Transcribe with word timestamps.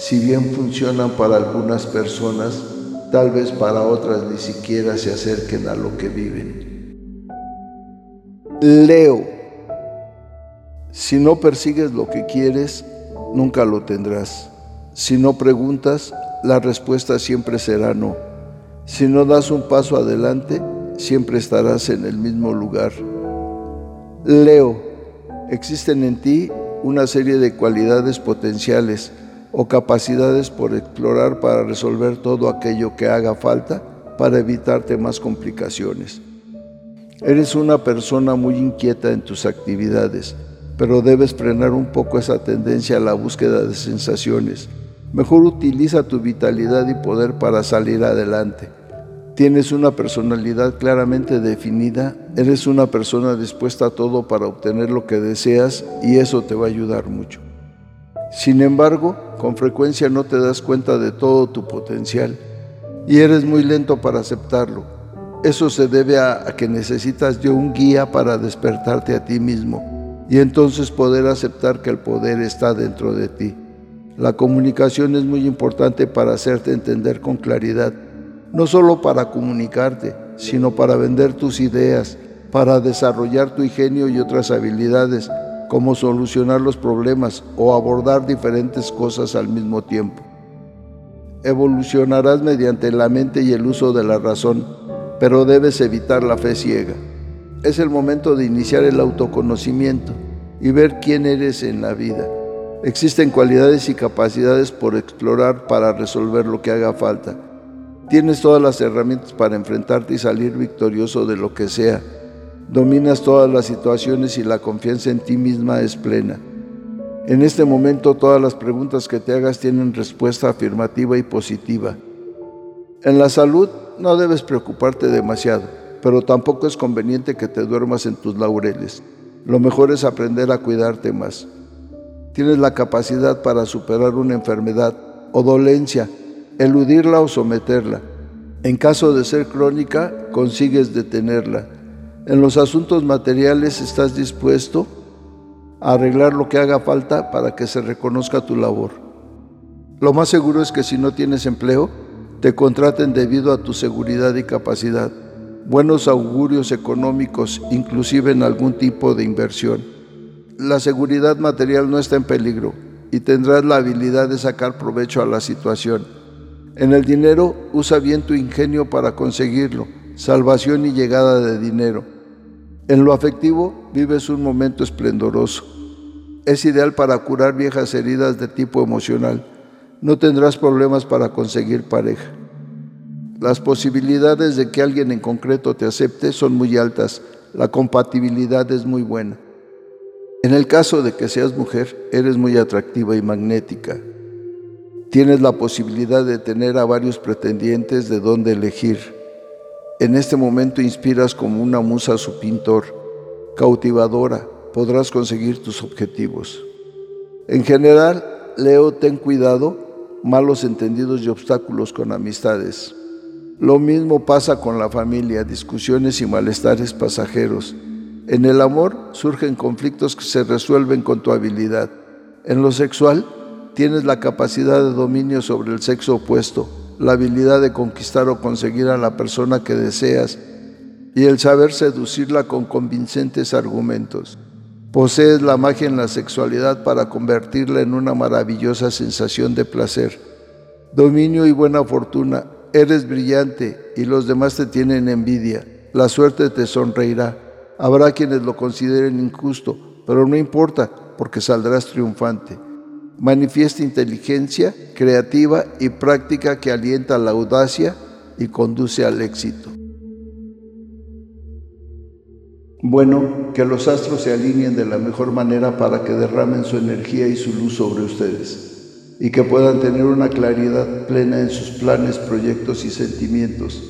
si 0.00 0.18
bien 0.18 0.52
funcionan 0.52 1.10
para 1.10 1.36
algunas 1.36 1.86
personas, 1.86 2.58
tal 3.12 3.30
vez 3.30 3.52
para 3.52 3.82
otras 3.82 4.24
ni 4.24 4.38
siquiera 4.38 4.96
se 4.96 5.12
acerquen 5.12 5.68
a 5.68 5.74
lo 5.74 5.96
que 5.98 6.08
viven. 6.08 7.28
Leo 8.62 9.40
si 10.92 11.20
no 11.20 11.36
persigues 11.36 11.92
lo 11.92 12.10
que 12.10 12.26
quieres, 12.26 12.84
nunca 13.32 13.64
lo 13.64 13.84
tendrás. 13.84 14.50
Si 14.92 15.18
no 15.18 15.34
preguntas, 15.34 16.12
la 16.42 16.58
respuesta 16.58 17.20
siempre 17.20 17.60
será 17.60 17.94
no. 17.94 18.16
Si 18.86 19.06
no 19.06 19.24
das 19.24 19.52
un 19.52 19.68
paso 19.68 19.96
adelante, 19.96 20.60
siempre 20.96 21.38
estarás 21.38 21.90
en 21.90 22.04
el 22.06 22.18
mismo 22.18 22.52
lugar. 22.52 22.92
Leo, 24.24 24.82
existen 25.48 26.02
en 26.02 26.20
ti 26.20 26.50
una 26.82 27.06
serie 27.06 27.38
de 27.38 27.54
cualidades 27.54 28.18
potenciales 28.18 29.12
o 29.52 29.68
capacidades 29.68 30.50
por 30.50 30.74
explorar 30.74 31.40
para 31.40 31.64
resolver 31.64 32.16
todo 32.16 32.48
aquello 32.48 32.96
que 32.96 33.08
haga 33.08 33.34
falta 33.34 33.82
para 34.18 34.38
evitarte 34.38 34.96
más 34.96 35.20
complicaciones. 35.20 36.20
Eres 37.22 37.54
una 37.54 37.78
persona 37.84 38.34
muy 38.34 38.56
inquieta 38.56 39.12
en 39.12 39.22
tus 39.22 39.46
actividades 39.46 40.34
pero 40.80 41.02
debes 41.02 41.34
frenar 41.34 41.72
un 41.72 41.92
poco 41.92 42.18
esa 42.18 42.42
tendencia 42.42 42.96
a 42.96 43.00
la 43.00 43.12
búsqueda 43.12 43.64
de 43.64 43.74
sensaciones. 43.74 44.70
Mejor 45.12 45.44
utiliza 45.44 46.04
tu 46.04 46.20
vitalidad 46.20 46.88
y 46.88 46.94
poder 47.04 47.34
para 47.34 47.62
salir 47.62 48.02
adelante. 48.02 48.70
Tienes 49.34 49.72
una 49.72 49.90
personalidad 49.90 50.78
claramente 50.78 51.38
definida, 51.38 52.16
eres 52.34 52.66
una 52.66 52.86
persona 52.86 53.36
dispuesta 53.36 53.88
a 53.88 53.90
todo 53.90 54.26
para 54.26 54.46
obtener 54.46 54.88
lo 54.88 55.04
que 55.04 55.20
deseas 55.20 55.84
y 56.02 56.16
eso 56.16 56.40
te 56.40 56.54
va 56.54 56.64
a 56.64 56.70
ayudar 56.70 57.10
mucho. 57.10 57.40
Sin 58.30 58.62
embargo, 58.62 59.16
con 59.38 59.56
frecuencia 59.56 60.08
no 60.08 60.24
te 60.24 60.38
das 60.38 60.62
cuenta 60.62 60.98
de 60.98 61.10
todo 61.10 61.48
tu 61.48 61.66
potencial 61.66 62.38
y 63.06 63.18
eres 63.18 63.44
muy 63.44 63.64
lento 63.64 64.00
para 64.00 64.20
aceptarlo. 64.20 64.84
Eso 65.42 65.68
se 65.70 65.88
debe 65.88 66.18
a, 66.18 66.44
que 66.56 66.68
necesitas 66.68 67.44
un 67.46 67.72
guía 67.72 68.12
para 68.12 68.38
despertarte 68.38 69.14
a 69.14 69.24
ti 69.24 69.40
mismo 69.40 70.26
y 70.28 70.38
entonces 70.38 70.90
poder 70.90 71.26
aceptar 71.26 71.82
que 71.82 71.90
el 71.90 71.98
poder 71.98 72.40
está 72.40 72.72
dentro 72.72 73.14
de 73.14 73.28
ti. 73.28 73.56
La 74.16 74.34
comunicación 74.34 75.16
es 75.16 75.24
muy 75.24 75.46
importante 75.46 76.06
para 76.06 76.34
hacerte 76.34 76.72
entender 76.72 77.20
con 77.20 77.36
claridad, 77.36 77.92
no 78.52 78.66
solo 78.66 79.00
para 79.00 79.30
comunicarte, 79.30 80.14
sino 80.36 80.72
para 80.72 80.94
vender 80.94 81.32
tus 81.32 81.58
ideas, 81.58 82.16
para 82.52 82.80
desarrollar 82.80 83.56
tu 83.56 83.62
ingenio 83.62 84.08
y 84.08 84.20
otras 84.20 84.50
habilidades, 84.50 85.30
como 85.70 85.94
solucionar 85.94 86.60
los 86.60 86.76
problemas 86.76 87.42
o 87.56 87.72
abordar 87.72 88.26
diferentes 88.26 88.92
cosas 88.92 89.34
al 89.34 89.48
mismo 89.48 89.82
tiempo. 89.82 90.22
Evolucionarás 91.44 92.42
mediante 92.42 92.92
la 92.92 93.08
mente 93.08 93.40
y 93.40 93.54
el 93.54 93.64
uso 93.64 93.94
de 93.94 94.04
la 94.04 94.18
razón, 94.18 94.66
pero 95.18 95.46
debes 95.46 95.80
evitar 95.80 96.22
la 96.22 96.36
fe 96.36 96.54
ciega 96.54 96.92
es 97.62 97.78
el 97.78 97.90
momento 97.90 98.36
de 98.36 98.46
iniciar 98.46 98.84
el 98.84 99.00
autoconocimiento 99.00 100.12
y 100.60 100.70
ver 100.70 100.98
quién 101.00 101.26
eres 101.26 101.62
en 101.62 101.82
la 101.82 101.92
vida. 101.92 102.26
Existen 102.84 103.30
cualidades 103.30 103.88
y 103.90 103.94
capacidades 103.94 104.72
por 104.72 104.96
explorar 104.96 105.66
para 105.66 105.92
resolver 105.92 106.46
lo 106.46 106.62
que 106.62 106.70
haga 106.70 106.94
falta. 106.94 107.36
Tienes 108.08 108.40
todas 108.40 108.62
las 108.62 108.80
herramientas 108.80 109.34
para 109.34 109.56
enfrentarte 109.56 110.14
y 110.14 110.18
salir 110.18 110.56
victorioso 110.56 111.26
de 111.26 111.36
lo 111.36 111.52
que 111.52 111.68
sea. 111.68 112.00
Dominas 112.72 113.22
todas 113.22 113.50
las 113.50 113.66
situaciones 113.66 114.38
y 114.38 114.44
la 114.44 114.58
confianza 114.58 115.10
en 115.10 115.20
ti 115.20 115.36
misma 115.36 115.80
es 115.80 115.96
plena. 115.96 116.38
En 117.26 117.42
este 117.42 117.64
momento 117.64 118.14
todas 118.14 118.40
las 118.40 118.54
preguntas 118.54 119.08
que 119.08 119.20
te 119.20 119.32
hagas 119.32 119.58
tienen 119.58 119.94
respuesta 119.94 120.48
afirmativa 120.48 121.18
y 121.18 121.22
positiva. 121.22 121.96
En 123.02 123.18
la 123.18 123.28
salud 123.28 123.68
no 123.98 124.16
debes 124.16 124.42
preocuparte 124.42 125.08
demasiado 125.08 125.80
pero 126.02 126.22
tampoco 126.22 126.66
es 126.66 126.76
conveniente 126.76 127.36
que 127.36 127.48
te 127.48 127.62
duermas 127.62 128.06
en 128.06 128.16
tus 128.16 128.36
laureles. 128.36 129.02
Lo 129.44 129.58
mejor 129.58 129.90
es 129.90 130.04
aprender 130.04 130.50
a 130.50 130.58
cuidarte 130.58 131.12
más. 131.12 131.46
Tienes 132.32 132.58
la 132.58 132.74
capacidad 132.74 133.42
para 133.42 133.66
superar 133.66 134.14
una 134.14 134.34
enfermedad 134.34 134.94
o 135.32 135.42
dolencia, 135.42 136.08
eludirla 136.58 137.20
o 137.20 137.28
someterla. 137.28 138.00
En 138.62 138.76
caso 138.76 139.14
de 139.14 139.24
ser 139.24 139.46
crónica, 139.46 140.28
consigues 140.32 140.94
detenerla. 140.94 141.66
En 142.30 142.40
los 142.40 142.56
asuntos 142.56 143.02
materiales 143.02 143.80
estás 143.80 144.14
dispuesto 144.14 144.86
a 145.80 145.94
arreglar 145.94 146.32
lo 146.32 146.48
que 146.48 146.58
haga 146.58 146.78
falta 146.78 147.32
para 147.32 147.56
que 147.56 147.66
se 147.66 147.80
reconozca 147.80 148.46
tu 148.46 148.54
labor. 148.54 148.92
Lo 149.98 150.12
más 150.12 150.28
seguro 150.28 150.62
es 150.62 150.70
que 150.70 150.84
si 150.84 150.96
no 150.96 151.12
tienes 151.12 151.44
empleo, 151.44 151.90
te 152.38 152.54
contraten 152.54 153.14
debido 153.14 153.52
a 153.52 153.64
tu 153.64 153.72
seguridad 153.72 154.36
y 154.36 154.44
capacidad 154.44 155.10
buenos 155.66 156.06
augurios 156.06 156.70
económicos, 156.70 157.60
inclusive 157.72 158.30
en 158.30 158.44
algún 158.44 158.74
tipo 158.74 159.16
de 159.16 159.24
inversión. 159.24 159.82
La 160.56 160.78
seguridad 160.78 161.36
material 161.36 161.90
no 161.90 161.98
está 161.98 162.14
en 162.14 162.22
peligro 162.22 162.74
y 163.10 163.18
tendrás 163.18 163.64
la 163.64 163.74
habilidad 163.74 164.28
de 164.28 164.38
sacar 164.38 164.78
provecho 164.78 165.20
a 165.20 165.26
la 165.26 165.40
situación. 165.40 166.06
En 166.76 166.92
el 166.92 167.04
dinero, 167.04 167.56
usa 167.72 167.98
bien 167.98 168.22
tu 168.22 168.34
ingenio 168.34 168.88
para 168.88 169.16
conseguirlo, 169.16 169.88
salvación 170.14 170.86
y 170.86 170.92
llegada 170.92 171.40
de 171.40 171.58
dinero. 171.58 172.19
En 172.90 173.04
lo 173.04 173.12
afectivo, 173.12 173.88
vives 173.94 174.28
un 174.30 174.42
momento 174.42 174.82
esplendoroso. 174.82 175.62
Es 176.44 176.64
ideal 176.64 176.92
para 176.92 177.16
curar 177.18 177.54
viejas 177.54 177.94
heridas 177.94 178.40
de 178.40 178.48
tipo 178.48 178.82
emocional. 178.82 179.46
No 180.00 180.18
tendrás 180.18 180.56
problemas 180.56 181.06
para 181.06 181.28
conseguir 181.28 181.84
pareja. 181.84 182.32
Las 183.38 183.60
posibilidades 183.60 184.56
de 184.56 184.72
que 184.72 184.82
alguien 184.82 185.12
en 185.12 185.20
concreto 185.20 185.76
te 185.76 185.84
acepte 185.84 186.32
son 186.32 186.54
muy 186.54 186.76
altas, 186.76 187.22
la 187.54 187.68
compatibilidad 187.68 188.68
es 188.72 188.84
muy 188.84 189.02
buena. 189.02 189.38
En 190.42 190.52
el 190.52 190.66
caso 190.66 191.00
de 191.04 191.12
que 191.12 191.28
seas 191.28 191.56
mujer, 191.56 192.08
eres 192.10 192.38
muy 192.38 192.56
atractiva 192.56 193.14
y 193.14 193.22
magnética. 193.22 194.00
Tienes 195.10 195.40
la 195.40 195.52
posibilidad 195.52 196.24
de 196.24 196.38
tener 196.38 196.76
a 196.76 196.86
varios 196.86 197.20
pretendientes 197.20 198.08
de 198.08 198.18
dónde 198.18 198.50
elegir. 198.50 199.19
En 200.00 200.16
este 200.16 200.34
momento 200.34 200.80
inspiras 200.80 201.34
como 201.34 201.62
una 201.62 201.80
musa 201.80 202.14
a 202.14 202.18
su 202.18 202.40
pintor, 202.40 202.84
cautivadora, 203.54 204.48
podrás 204.72 205.10
conseguir 205.10 205.62
tus 205.62 205.82
objetivos. 205.82 206.64
En 207.48 207.64
general, 207.64 208.24
Leo, 208.56 208.92
ten 208.94 209.18
cuidado, 209.18 210.18
malos 210.24 210.64
entendidos 210.64 211.20
y 211.20 211.28
obstáculos 211.28 211.92
con 211.92 212.12
amistades. 212.12 212.94
Lo 213.58 213.78
mismo 213.78 214.24
pasa 214.24 214.58
con 214.58 214.78
la 214.78 214.88
familia, 214.88 215.44
discusiones 215.44 216.22
y 216.22 216.26
malestares 216.26 216.94
pasajeros. 216.94 217.76
En 218.26 218.46
el 218.46 218.62
amor 218.62 219.10
surgen 219.12 219.54
conflictos 219.54 220.16
que 220.16 220.24
se 220.24 220.44
resuelven 220.44 221.02
con 221.02 221.22
tu 221.22 221.30
habilidad. 221.30 221.90
En 222.46 222.62
lo 222.62 222.72
sexual, 222.72 223.26
tienes 223.74 224.04
la 224.04 224.18
capacidad 224.18 224.82
de 224.82 224.94
dominio 224.94 225.42
sobre 225.42 225.72
el 225.72 225.82
sexo 225.82 226.14
opuesto, 226.14 226.70
la 227.00 227.12
habilidad 227.12 227.62
de 227.62 227.72
conquistar 227.72 228.28
o 228.28 228.42
conseguir 228.42 228.88
a 228.88 228.98
la 228.98 229.16
persona 229.16 229.64
que 229.64 229.74
deseas 229.74 230.38
y 231.14 231.24
el 231.24 231.38
saber 231.38 231.72
seducirla 231.72 232.44
con 232.44 232.66
convincentes 232.66 233.54
argumentos. 233.54 234.38
Posees 234.92 235.40
la 235.40 235.56
magia 235.56 235.88
en 235.88 235.96
la 235.96 236.08
sexualidad 236.08 236.84
para 236.84 237.08
convertirla 237.08 237.80
en 237.80 237.94
una 237.94 238.12
maravillosa 238.12 238.90
sensación 238.90 239.54
de 239.54 239.64
placer. 239.64 240.20
Dominio 240.92 241.46
y 241.46 241.52
buena 241.52 241.82
fortuna 241.84 242.44
Eres 242.74 243.08
brillante 243.08 243.92
y 243.96 244.04
los 244.04 244.26
demás 244.28 244.54
te 244.56 244.66
tienen 244.66 245.08
envidia. 245.08 245.66
La 245.92 246.08
suerte 246.08 246.50
te 246.50 246.66
sonreirá. 246.66 247.36
Habrá 247.78 248.12
quienes 248.12 248.42
lo 248.42 248.56
consideren 248.56 249.18
injusto, 249.18 249.76
pero 250.06 250.24
no 250.26 250.36
importa, 250.36 250.88
porque 251.16 251.40
saldrás 251.40 251.86
triunfante. 251.86 252.69
Manifiesta 253.20 253.82
inteligencia 253.82 254.74
creativa 254.94 255.66
y 255.78 255.90
práctica 255.90 256.58
que 256.58 256.72
alienta 256.72 257.18
la 257.18 257.32
audacia 257.32 257.94
y 258.38 258.48
conduce 258.48 259.04
al 259.04 259.20
éxito. 259.20 259.68
Bueno, 262.82 263.52
que 263.52 263.66
los 263.66 263.88
astros 263.88 264.22
se 264.22 264.32
alineen 264.32 264.74
de 264.74 264.86
la 264.86 264.96
mejor 264.96 265.32
manera 265.32 265.76
para 265.76 266.02
que 266.02 266.14
derramen 266.14 266.64
su 266.64 266.78
energía 266.78 267.28
y 267.28 267.36
su 267.36 267.52
luz 267.52 267.74
sobre 267.74 268.04
ustedes. 268.04 268.68
y 269.22 269.30
que 269.30 269.44
puedan 269.44 269.80
tener 269.80 270.06
una 270.06 270.30
claridad 270.30 271.06
plena 271.06 271.40
en 271.40 271.50
sus 271.50 271.78
planes, 271.78 272.16
proyectos 272.16 272.86
y 272.86 272.90
sentimientos. 272.90 273.82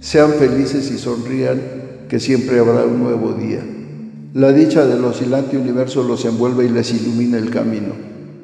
Sean 0.00 0.32
felices 0.32 0.90
y 0.90 0.98
sonrían, 0.98 1.60
que 2.08 2.18
siempre 2.18 2.58
habrá 2.58 2.84
un 2.84 3.00
nuevo 3.00 3.32
día. 3.32 3.64
La 4.34 4.52
dicha 4.52 4.84
del 4.84 5.04
oscilante 5.04 5.56
universo 5.56 6.02
los 6.02 6.24
envuelve 6.24 6.64
y 6.64 6.68
les 6.68 6.92
ilumina 6.92 7.38
el 7.38 7.50
camino. 7.50 8.11